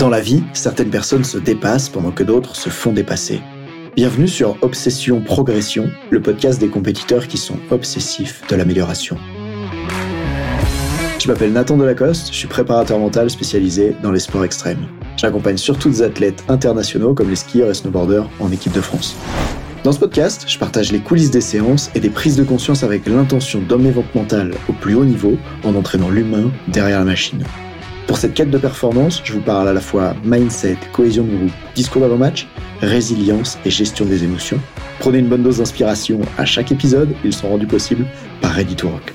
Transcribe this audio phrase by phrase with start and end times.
[0.00, 3.42] Dans la vie, certaines personnes se dépassent pendant que d'autres se font dépasser.
[3.96, 9.18] Bienvenue sur Obsession Progression, le podcast des compétiteurs qui sont obsessifs de l'amélioration.
[11.18, 14.88] Je m'appelle Nathan Delacoste, je suis préparateur mental spécialisé dans les sports extrêmes.
[15.18, 19.16] J'accompagne surtout des athlètes internationaux comme les skieurs et snowboarders en équipe de France.
[19.84, 23.06] Dans ce podcast, je partage les coulisses des séances et des prises de conscience avec
[23.06, 27.44] l'intention votre mental au plus haut niveau en entraînant l'humain derrière la machine.
[28.10, 31.52] Pour cette quête de performance, je vous parle à la fois mindset, cohésion de groupe,
[31.76, 32.48] discours d'avant-match,
[32.80, 34.58] résilience et gestion des émotions.
[34.98, 38.04] Prenez une bonne dose d'inspiration à chaque épisode, ils sont rendus possibles
[38.40, 39.12] par Ready to Rock.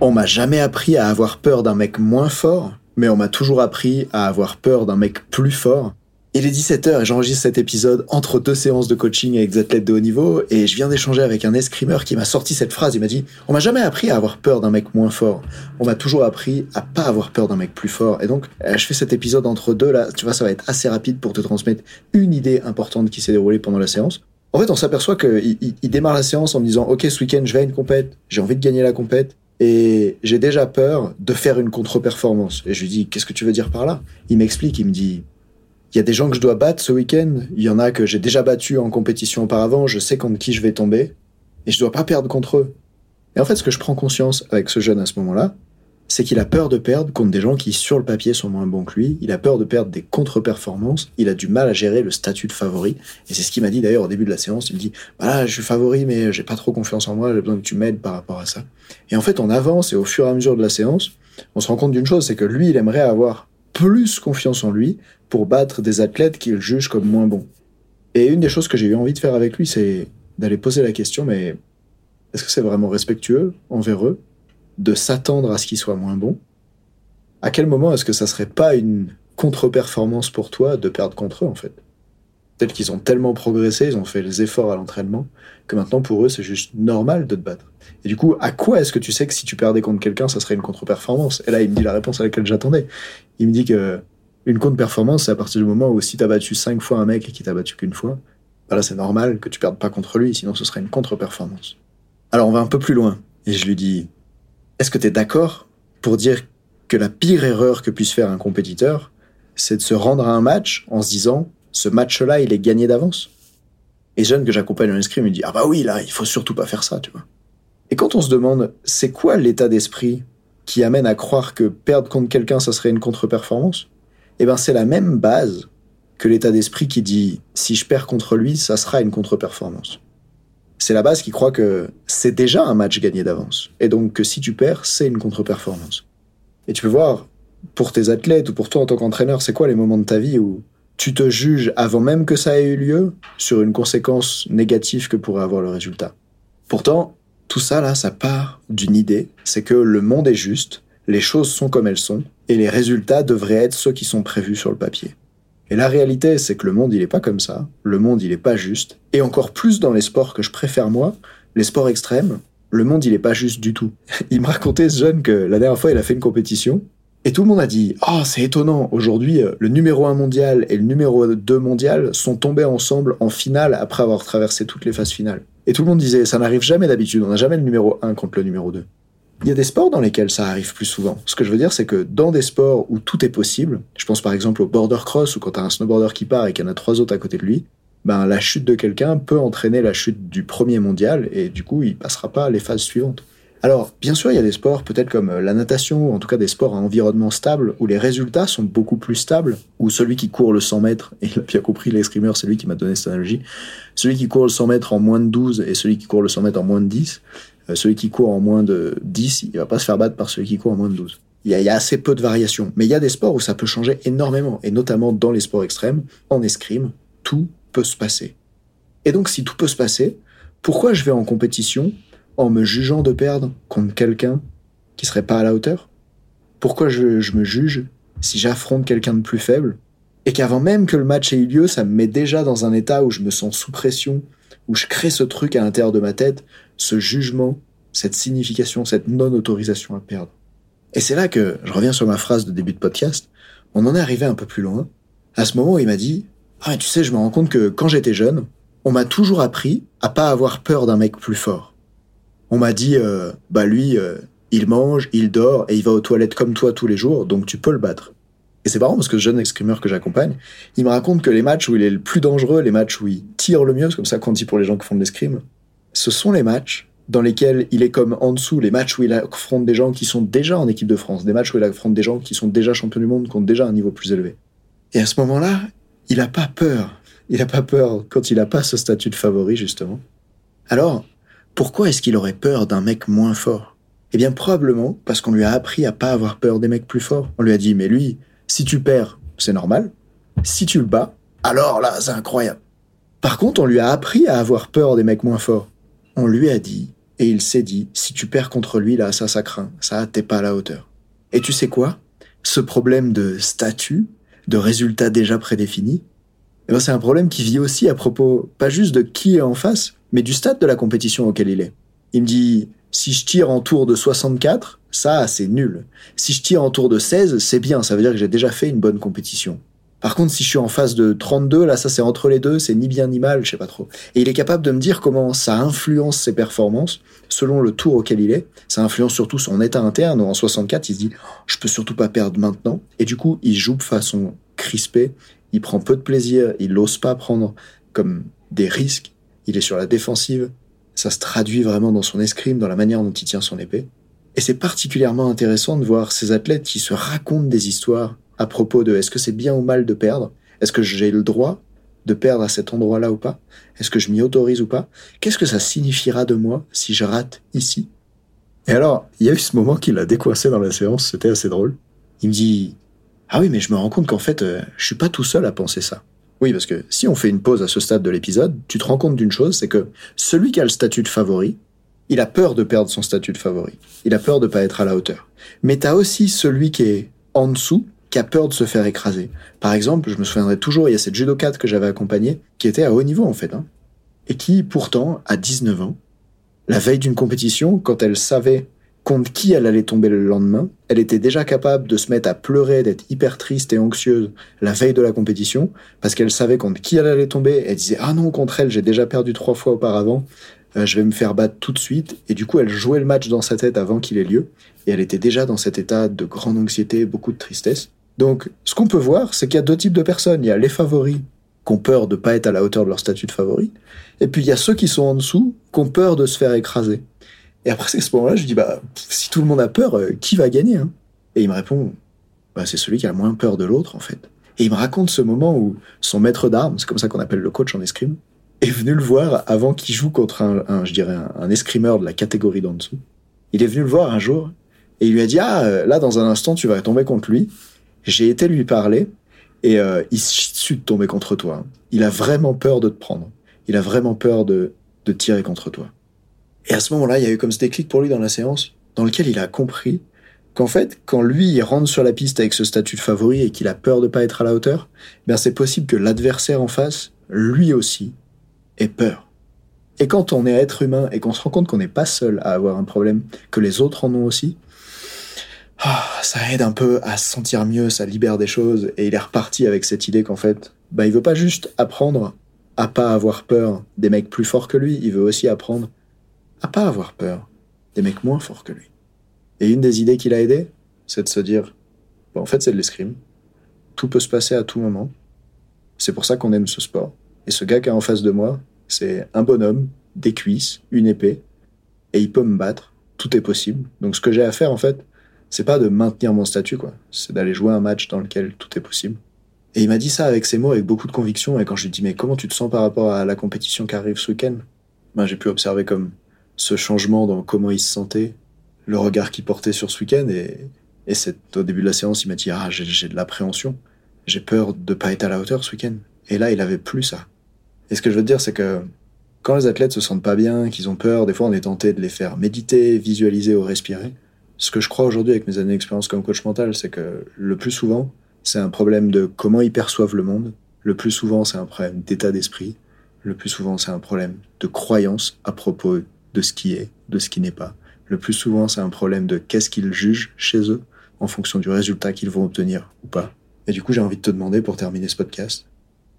[0.00, 3.60] On m'a jamais appris à avoir peur d'un mec moins fort, mais on m'a toujours
[3.60, 5.94] appris à avoir peur d'un mec plus fort
[6.34, 9.84] il est 17h et j'enregistre cet épisode entre deux séances de coaching avec des athlètes
[9.84, 12.94] de haut niveau et je viens d'échanger avec un escrimeur qui m'a sorti cette phrase.
[12.94, 15.42] Il m'a dit On m'a jamais appris à avoir peur d'un mec moins fort.
[15.78, 18.22] On m'a toujours appris à pas avoir peur d'un mec plus fort.
[18.22, 20.08] Et donc, euh, je fais cet épisode entre deux là.
[20.16, 23.32] Tu vois, ça va être assez rapide pour te transmettre une idée importante qui s'est
[23.32, 24.22] déroulée pendant la séance.
[24.54, 27.42] En fait, on s'aperçoit qu'il il, démarre la séance en me disant Ok, ce week-end,
[27.44, 28.16] je vais à une compète.
[28.30, 29.36] J'ai envie de gagner la compète.
[29.60, 32.62] Et j'ai déjà peur de faire une contre-performance.
[32.64, 34.00] Et je lui dis Qu'est-ce que tu veux dire par là?
[34.30, 35.24] Il m'explique, il me dit
[35.92, 37.40] il y a des gens que je dois battre ce week-end.
[37.54, 39.86] Il y en a que j'ai déjà battu en compétition auparavant.
[39.86, 41.14] Je sais contre qui je vais tomber.
[41.66, 42.74] Et je dois pas perdre contre eux.
[43.36, 45.54] Et en fait, ce que je prends conscience avec ce jeune à ce moment-là,
[46.08, 48.66] c'est qu'il a peur de perdre contre des gens qui, sur le papier, sont moins
[48.66, 49.18] bons que lui.
[49.20, 51.10] Il a peur de perdre des contre-performances.
[51.18, 52.96] Il a du mal à gérer le statut de favori.
[53.28, 54.70] Et c'est ce qu'il m'a dit d'ailleurs au début de la séance.
[54.70, 57.34] Il me dit, voilà, je suis favori, mais j'ai pas trop confiance en moi.
[57.34, 58.64] J'ai besoin que tu m'aides par rapport à ça.
[59.10, 61.12] Et en fait, on avance et au fur et à mesure de la séance,
[61.54, 64.70] on se rend compte d'une chose, c'est que lui, il aimerait avoir plus confiance en
[64.70, 67.46] lui pour battre des athlètes qu'il juge comme moins bons.
[68.14, 70.82] Et une des choses que j'ai eu envie de faire avec lui, c'est d'aller poser
[70.82, 71.56] la question, mais
[72.32, 74.20] est-ce que c'est vraiment respectueux envers eux
[74.78, 76.38] de s'attendre à ce qu'ils soient moins bons?
[77.40, 81.44] À quel moment est-ce que ça serait pas une contre-performance pour toi de perdre contre
[81.44, 81.72] eux, en fait?
[82.58, 85.26] Peut-être qu'ils ont tellement progressé, ils ont fait les efforts à l'entraînement,
[85.66, 87.72] que maintenant pour eux c'est juste normal de te battre.
[88.04, 90.28] Et du coup, à quoi est-ce que tu sais que si tu perdais contre quelqu'un,
[90.28, 91.42] ça serait une contre-performance?
[91.46, 92.86] Et là, il me dit la réponse à laquelle j'attendais.
[93.38, 94.00] Il me dit que
[94.46, 97.28] une contre-performance, c'est à partir du moment où si t'as battu cinq fois un mec
[97.28, 98.18] et qui t'a battu qu'une fois,
[98.68, 101.76] bah là c'est normal que tu perdes pas contre lui, sinon ce serait une contre-performance.
[102.32, 104.08] Alors on va un peu plus loin, et je lui dis,
[104.78, 105.68] est-ce que t'es d'accord
[106.00, 106.42] pour dire
[106.88, 109.12] que la pire erreur que puisse faire un compétiteur,
[109.54, 112.86] c'est de se rendre à un match en se disant, ce match-là, il est gagné
[112.86, 113.30] d'avance
[114.16, 116.54] Et jeune que j'accompagne en escrime me dit, ah bah oui, là, il faut surtout
[116.54, 117.24] pas faire ça, tu vois.
[117.90, 120.22] Et quand on se demande, c'est quoi l'état d'esprit
[120.64, 123.88] qui amène à croire que perdre contre quelqu'un, ça serait une contre-performance?
[124.38, 125.68] Eh ben c'est la même base
[126.18, 130.00] que l'état d'esprit qui dit si je perds contre lui, ça sera une contre-performance.
[130.78, 134.24] C'est la base qui croit que c'est déjà un match gagné d'avance, et donc que
[134.24, 136.06] si tu perds, c'est une contre-performance.
[136.68, 137.28] Et tu peux voir,
[137.74, 140.18] pour tes athlètes ou pour toi en tant qu'entraîneur, c'est quoi les moments de ta
[140.18, 140.62] vie où
[140.96, 145.16] tu te juges avant même que ça ait eu lieu sur une conséquence négative que
[145.16, 146.14] pourrait avoir le résultat.
[146.68, 147.16] Pourtant,
[147.48, 151.50] tout ça là, ça part d'une idée, c'est que le monde est juste, les choses
[151.50, 154.76] sont comme elles sont, et les résultats devraient être ceux qui sont prévus sur le
[154.76, 155.14] papier.
[155.70, 157.66] Et la réalité, c'est que le monde, il n'est pas comme ça.
[157.82, 158.98] Le monde, il n'est pas juste.
[159.14, 161.14] Et encore plus dans les sports que je préfère moi,
[161.56, 163.92] les sports extrêmes, le monde, il n'est pas juste du tout.
[164.30, 166.82] Il me racontait, ce jeune, que la dernière fois, il a fait une compétition.
[167.24, 168.88] Et tout le monde a dit, oh, c'est étonnant.
[168.90, 173.28] Aujourd'hui, euh, le numéro 1 mondial et le numéro 2 mondial sont tombés ensemble en
[173.28, 175.42] finale après avoir traversé toutes les phases finales.
[175.68, 177.22] Et tout le monde disait, ça n'arrive jamais d'habitude.
[177.22, 178.84] On n'a jamais le numéro 1 contre le numéro 2.
[179.42, 181.20] Il y a des sports dans lesquels ça arrive plus souvent.
[181.26, 184.04] Ce que je veux dire, c'est que dans des sports où tout est possible, je
[184.04, 186.64] pense par exemple au border cross, où quand t'as un snowboarder qui part et qu'il
[186.64, 187.64] y en a trois autres à côté de lui,
[188.04, 191.82] ben la chute de quelqu'un peut entraîner la chute du premier mondial et du coup
[191.82, 193.24] il passera pas les phases suivantes.
[193.64, 196.18] Alors, bien sûr, il y a des sports peut-être comme euh, la natation, ou en
[196.18, 199.88] tout cas des sports à environnement stable, où les résultats sont beaucoup plus stables, où
[199.88, 202.66] celui qui court le 100 mètres, et il a bien compris, l'escrimeur, c'est lui qui
[202.66, 203.40] m'a donné cette analogie,
[203.94, 206.28] celui qui court le 100 mètres en moins de 12 et celui qui court le
[206.28, 207.22] 100 mètres en moins de 10,
[207.70, 210.28] euh, celui qui court en moins de 10, il va pas se faire battre par
[210.28, 211.20] celui qui court en moins de 12.
[211.44, 212.72] Il y, a, assez peu de variations.
[212.76, 214.60] Mais il y a des sports où ça peut changer énormément.
[214.62, 216.92] Et notamment dans les sports extrêmes, en escrime,
[217.24, 218.36] tout peut se passer.
[219.04, 220.18] Et donc, si tout peut se passer,
[220.62, 221.92] pourquoi je vais en compétition
[222.42, 224.40] en me jugeant de perdre contre quelqu'un
[224.96, 225.88] qui serait pas à la hauteur?
[226.60, 227.86] Pourquoi je, me juge
[228.20, 229.78] si j'affronte quelqu'un de plus faible?
[230.26, 232.72] Et qu'avant même que le match ait eu lieu, ça me met déjà dans un
[232.72, 234.22] état où je me sens sous pression,
[234.68, 236.44] où je crée ce truc à l'intérieur de ma tête,
[236.76, 237.58] ce jugement,
[237.92, 240.30] cette signification, cette non-autorisation à perdre.
[240.94, 243.28] Et c'est là que je reviens sur ma phrase de début de podcast.
[243.74, 244.88] On en est arrivé un peu plus loin.
[245.34, 246.26] À ce moment il m'a dit,
[246.60, 248.44] ah, tu sais, je me rends compte que quand j'étais jeune,
[248.84, 251.71] on m'a toujours appris à pas avoir peur d'un mec plus fort.
[252.52, 254.18] On m'a dit, euh, bah lui, euh,
[254.50, 257.46] Il mange, il dort et il va aux toilettes comme toi tous les jours, donc
[257.46, 258.12] tu peux le battre.
[258.66, 260.34] Et c'est marrant parce que ce jeune escrimeur que j'accompagne,
[260.76, 263.08] il me raconte que les matchs où il est le plus dangereux, les matchs où
[263.08, 265.00] il tire le mieux, c'est comme ça qu'on dit pour les gens qui font de
[265.00, 265.40] l'escrime,
[265.94, 269.14] ce sont les matchs dans lesquels il est comme en dessous, les matchs où il
[269.14, 271.94] affronte des gens qui sont déjà en équipe de France, des matchs où il affronte
[271.94, 274.36] des gens qui sont déjà champions du monde, qui ont déjà un niveau plus élevé.
[274.92, 275.62] Et à ce moment-là,
[276.10, 277.00] il n'a pas peur.
[277.30, 279.98] Il n'a pas peur quand il n'a pas ce statut de favori, justement.
[280.68, 281.06] Alors,
[281.54, 283.76] pourquoi est-ce qu'il aurait peur d'un mec moins fort?
[284.12, 287.00] Eh bien, probablement parce qu'on lui a appris à pas avoir peur des mecs plus
[287.00, 287.30] forts.
[287.38, 289.90] On lui a dit, mais lui, si tu perds, c'est normal.
[290.44, 292.60] Si tu le bats, alors là, c'est incroyable.
[293.20, 295.68] Par contre, on lui a appris à avoir peur des mecs moins forts.
[296.16, 299.28] On lui a dit, et il s'est dit, si tu perds contre lui, là, ça,
[299.28, 299.70] ça craint.
[299.80, 300.88] Ça, t'es pas à la hauteur.
[301.32, 301.98] Et tu sais quoi?
[302.42, 304.06] Ce problème de statut,
[304.48, 306.02] de résultats déjà prédéfinis,
[306.68, 309.40] eh ben, c'est un problème qui vit aussi à propos, pas juste de qui est
[309.40, 311.72] en face, mais du stade de la compétition auquel il est.
[312.12, 315.84] Il me dit, si je tire en tour de 64, ça, c'est nul.
[316.16, 318.50] Si je tire en tour de 16, c'est bien, ça veut dire que j'ai déjà
[318.50, 319.58] fait une bonne compétition.
[320.02, 322.58] Par contre, si je suis en phase de 32, là, ça c'est entre les deux,
[322.58, 323.88] c'est ni bien ni mal, je sais pas trop.
[324.16, 327.94] Et il est capable de me dire comment ça influence ses performances selon le tour
[327.94, 328.46] auquel il est.
[328.66, 330.20] Ça influence surtout son état interne.
[330.20, 331.10] En 64, il se dit,
[331.46, 332.80] je peux surtout pas perdre maintenant.
[332.98, 335.12] Et du coup, il joue de façon crispée.
[335.52, 336.54] Il prend peu de plaisir.
[336.58, 337.54] Il n'ose pas prendre
[337.92, 339.12] comme des risques.
[339.46, 340.50] Il est sur la défensive.
[340.94, 343.88] Ça se traduit vraiment dans son escrime, dans la manière dont il tient son épée.
[344.36, 348.82] Et c'est particulièrement intéressant de voir ces athlètes qui se racontent des histoires à propos
[348.82, 350.32] de est-ce que c'est bien ou mal de perdre?
[350.60, 351.62] Est-ce que j'ai le droit
[352.06, 353.40] de perdre à cet endroit-là ou pas?
[353.78, 354.88] Est-ce que je m'y autorise ou pas?
[355.20, 357.88] Qu'est-ce que ça signifiera de moi si je rate ici?
[358.66, 361.30] Et alors, il y a eu ce moment qui l'a décoincé dans la séance, c'était
[361.30, 361.76] assez drôle.
[362.22, 362.76] Il me dit
[363.28, 365.46] Ah oui, mais je me rends compte qu'en fait, euh, je suis pas tout seul
[365.46, 366.02] à penser ça.
[366.40, 368.84] Oui, parce que si on fait une pause à ce stade de l'épisode, tu te
[368.84, 369.86] rends compte d'une chose, c'est que
[370.16, 371.56] celui qui a le statut de favori,
[372.08, 373.78] il a peur de perdre son statut de favori.
[374.04, 375.28] Il a peur de pas être à la hauteur.
[375.62, 379.30] Mais t'as aussi celui qui est en dessous, qui a peur de se faire écraser.
[379.60, 382.68] Par exemple, je me souviendrai toujours, il y a cette judokate que j'avais accompagnée, qui
[382.68, 383.64] était à haut niveau en fait, hein,
[384.28, 385.96] et qui pourtant, à 19 ans,
[386.68, 388.66] la veille d'une compétition, quand elle savait
[389.04, 392.34] contre qui elle allait tomber le lendemain, elle était déjà capable de se mettre à
[392.34, 395.70] pleurer, d'être hyper triste et anxieuse la veille de la compétition,
[396.00, 398.82] parce qu'elle savait contre qui elle allait tomber, elle disait ah non contre elle j'ai
[398.82, 400.24] déjà perdu trois fois auparavant,
[400.76, 403.04] euh, je vais me faire battre tout de suite, et du coup elle jouait le
[403.04, 404.46] match dans sa tête avant qu'il ait lieu,
[404.86, 407.90] et elle était déjà dans cet état de grande anxiété, beaucoup de tristesse.
[408.18, 410.44] Donc, ce qu'on peut voir, c'est qu'il y a deux types de personnes.
[410.44, 411.16] Il y a les favoris
[411.64, 413.70] qui ont peur de pas être à la hauteur de leur statut de favori,
[414.20, 416.36] et puis il y a ceux qui sont en dessous qui ont peur de se
[416.36, 417.02] faire écraser.
[417.64, 420.12] Et après, à ce moment-là, je dis, bah, si tout le monde a peur, euh,
[420.20, 420.90] qui va gagner hein?
[421.34, 421.92] Et il me répond,
[422.54, 424.18] bah, c'est celui qui a le moins peur de l'autre, en fait.
[424.58, 427.38] Et il me raconte ce moment où son maître d'armes, c'est comme ça qu'on appelle
[427.38, 428.16] le coach en escrime,
[428.60, 432.12] est venu le voir avant qu'il joue contre un, je dirais, un, escrimeur de la
[432.12, 432.98] catégorie d'en dessous.
[433.52, 434.50] Il est venu le voir un jour,
[435.00, 437.30] et il lui a dit, ah, euh, là, dans un instant, tu vas tomber contre
[437.30, 437.48] lui,
[438.04, 439.08] j'ai été lui parler
[439.62, 441.64] et euh, il su de tomber contre toi.
[441.90, 443.30] Il a vraiment peur de te prendre.
[443.68, 444.72] Il a vraiment peur de,
[445.04, 445.88] de tirer contre toi.
[446.66, 448.28] Et à ce moment-là, il y a eu comme ce déclic pour lui dans la
[448.28, 450.00] séance, dans lequel il a compris
[450.54, 453.50] qu'en fait, quand lui il rentre sur la piste avec ce statut de favori et
[453.50, 454.88] qu'il a peur de pas être à la hauteur,
[455.26, 458.12] bien c'est possible que l'adversaire en face, lui aussi,
[458.78, 459.26] ait peur.
[459.98, 462.40] Et quand on est être humain et qu'on se rend compte qu'on n'est pas seul
[462.42, 464.56] à avoir un problème, que les autres en ont aussi,
[465.78, 469.14] ah, ça aide un peu à se sentir mieux, ça libère des choses, et il
[469.14, 472.34] est reparti avec cette idée qu'en fait, bah, il veut pas juste apprendre
[472.76, 475.90] à pas avoir peur des mecs plus forts que lui, il veut aussi apprendre
[476.62, 477.48] à pas avoir peur
[477.94, 478.90] des mecs moins forts que lui.
[479.60, 480.68] Et une des idées qui l'a aidé,
[481.06, 481.74] c'est de se dire,
[482.34, 483.14] en fait, c'est de l'escrime.
[483.96, 485.10] Tout peut se passer à tout moment.
[485.98, 487.12] C'est pour ça qu'on aime ce sport.
[487.46, 491.06] Et ce gars qui est en face de moi, c'est un bonhomme, des cuisses, une
[491.06, 491.42] épée,
[492.12, 492.92] et il peut me battre.
[493.18, 493.88] Tout est possible.
[494.00, 495.04] Donc ce que j'ai à faire, en fait,
[495.50, 496.94] c'est pas de maintenir mon statut, quoi.
[497.10, 499.16] C'est d'aller jouer un match dans lequel tout est possible.
[499.74, 501.58] Et il m'a dit ça avec ses mots, avec beaucoup de conviction.
[501.60, 503.86] Et quand je lui dis, mais comment tu te sens par rapport à la compétition
[503.86, 504.56] qui arrive ce week-end?
[505.14, 506.10] Ben, J'ai pu observer comme
[506.56, 508.34] ce changement dans comment il se sentait,
[508.86, 510.28] le regard qu'il portait sur ce week-end.
[510.28, 510.68] Et,
[511.56, 513.76] au début de la séance, il m'a dit, ah, j'ai de l'appréhension.
[514.26, 515.94] J'ai peur de pas être à la hauteur ce week-end.
[516.28, 517.26] Et là, il avait plus ça.
[517.90, 518.80] Et ce que je veux te dire, c'est que
[519.42, 521.92] quand les athlètes se sentent pas bien, qu'ils ont peur, des fois on est tenté
[521.92, 524.14] de les faire méditer, visualiser ou respirer
[524.62, 527.56] ce que je crois aujourd'hui avec mes années d'expérience comme coach mental, c'est que le
[527.56, 528.12] plus souvent,
[528.44, 530.52] c'est un problème de comment ils perçoivent le monde.
[530.82, 532.76] Le plus souvent, c'est un problème d'état d'esprit.
[533.22, 535.98] Le plus souvent, c'est un problème de croyance à propos
[536.34, 537.74] de ce qui est, de ce qui n'est pas.
[538.06, 540.82] Le plus souvent, c'est un problème de qu'est-ce qu'ils jugent chez eux
[541.20, 543.32] en fonction du résultat qu'ils vont obtenir ou pas.
[543.66, 545.66] Et du coup, j'ai envie de te demander pour terminer ce podcast,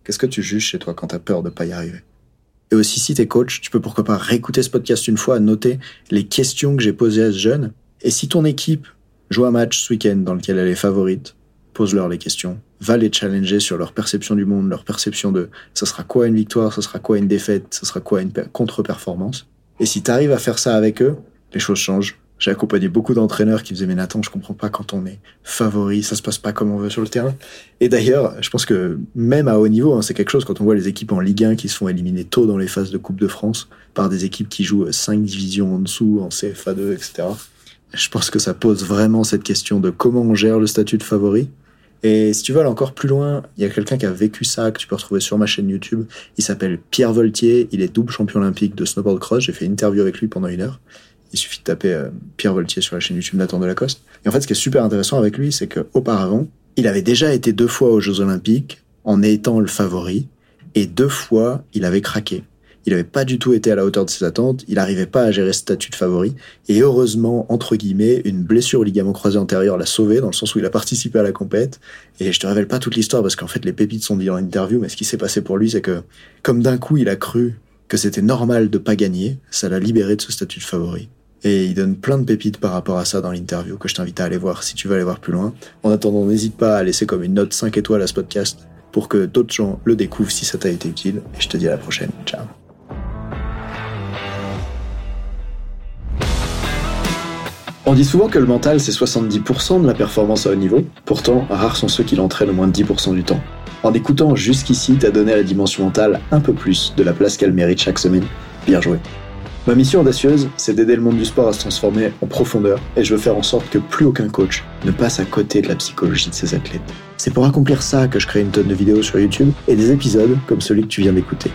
[0.03, 2.03] qu'est-ce que tu juges chez toi quand tu as peur de pas y arriver?
[2.71, 5.39] Et aussi, si tu es coach, tu peux pourquoi pas réécouter ce podcast une fois,
[5.39, 5.79] noter
[6.09, 8.87] les questions que j'ai posées à ce jeune Et si ton équipe
[9.29, 11.35] joue un match ce week-end dans lequel elle est favorite,
[11.73, 15.85] pose-leur les questions, va les challenger sur leur perception du monde, leur perception de ça
[15.85, 19.47] sera quoi une victoire, ça sera quoi une défaite, ça sera quoi une contre-performance.
[19.79, 21.17] Et si tu arrives à faire ça avec eux,
[21.53, 22.17] les choses changent.
[22.39, 26.03] J'ai accompagné beaucoup d'entraîneurs qui faisaient mais Nathan, je comprends pas quand on est favori,
[26.03, 27.33] ça se passe pas comme on veut sur le terrain.
[27.79, 30.65] Et d'ailleurs, je pense que même à haut niveau, hein, c'est quelque chose quand on
[30.65, 32.97] voit les équipes en Ligue 1 qui se font éliminer tôt dans les phases de
[32.97, 37.29] Coupe de France par des équipes qui jouent 5 divisions en dessous, en CFA2, etc.
[37.93, 41.03] Je pense que ça pose vraiment cette question de comment on gère le statut de
[41.03, 41.49] favori
[42.03, 44.43] et si tu veux aller encore plus loin, il y a quelqu'un qui a vécu
[44.43, 46.05] ça, que tu peux retrouver sur ma chaîne YouTube.
[46.37, 49.43] Il s'appelle Pierre Voltier, il est double champion olympique de snowboard cross.
[49.45, 50.81] J'ai fait une interview avec lui pendant une heure.
[51.31, 54.03] Il suffit de taper euh, Pierre Voltier sur la chaîne YouTube Nathan Lacoste.
[54.25, 57.33] Et en fait, ce qui est super intéressant avec lui, c'est qu'auparavant, il avait déjà
[57.33, 60.27] été deux fois aux Jeux Olympiques en étant le favori,
[60.75, 62.43] et deux fois, il avait craqué
[62.85, 65.23] il n'avait pas du tout été à la hauteur de ses attentes, il n'arrivait pas
[65.23, 66.35] à gérer ce statut de favori,
[66.67, 70.55] et heureusement, entre guillemets, une blessure au ligament croisé antérieur l'a sauvé, dans le sens
[70.55, 71.79] où il a participé à la compète,
[72.19, 74.35] et je te révèle pas toute l'histoire, parce qu'en fait, les pépites sont dit dans
[74.35, 76.01] l'interview, mais ce qui s'est passé pour lui, c'est que,
[76.41, 80.15] comme d'un coup, il a cru que c'était normal de pas gagner, ça l'a libéré
[80.15, 81.09] de ce statut de favori.
[81.43, 84.19] Et il donne plein de pépites par rapport à ça dans l'interview que je t'invite
[84.19, 85.53] à aller voir si tu veux aller voir plus loin.
[85.83, 88.59] En attendant, n'hésite pas à laisser comme une note 5 étoiles à ce podcast
[88.93, 91.21] pour que d'autres gens le découvrent si ça t'a été utile.
[91.37, 92.11] Et je te dis à la prochaine.
[92.25, 92.62] Ciao.
[97.85, 100.85] On dit souvent que le mental, c'est 70% de la performance à haut niveau.
[101.03, 103.41] Pourtant, rares sont ceux qui l'entraînent au moins de 10% du temps.
[103.83, 107.35] En écoutant jusqu'ici, t'as donné à la dimension mentale un peu plus de la place
[107.35, 108.23] qu'elle mérite chaque semaine.
[108.65, 108.99] Bien joué.
[109.67, 113.03] Ma mission audacieuse, c'est d'aider le monde du sport à se transformer en profondeur, et
[113.03, 115.75] je veux faire en sorte que plus aucun coach ne passe à côté de la
[115.75, 116.81] psychologie de ses athlètes.
[117.17, 119.91] C'est pour accomplir ça que je crée une tonne de vidéos sur YouTube et des
[119.91, 121.51] épisodes comme celui que tu viens d'écouter.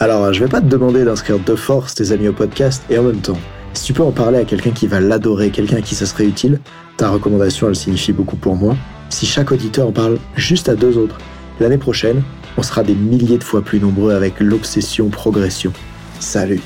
[0.00, 3.04] Alors, je vais pas te demander d'inscrire de force tes amis au podcast, et en
[3.04, 3.38] même temps,
[3.74, 6.26] si tu peux en parler à quelqu'un qui va l'adorer, quelqu'un à qui ça serait
[6.26, 6.60] utile,
[6.96, 8.76] ta recommandation, elle signifie beaucoup pour moi.
[9.08, 11.18] Si chaque auditeur en parle juste à deux autres,
[11.60, 12.22] l'année prochaine,
[12.56, 15.72] on sera des milliers de fois plus nombreux avec l'obsession progression.
[16.20, 16.60] Salut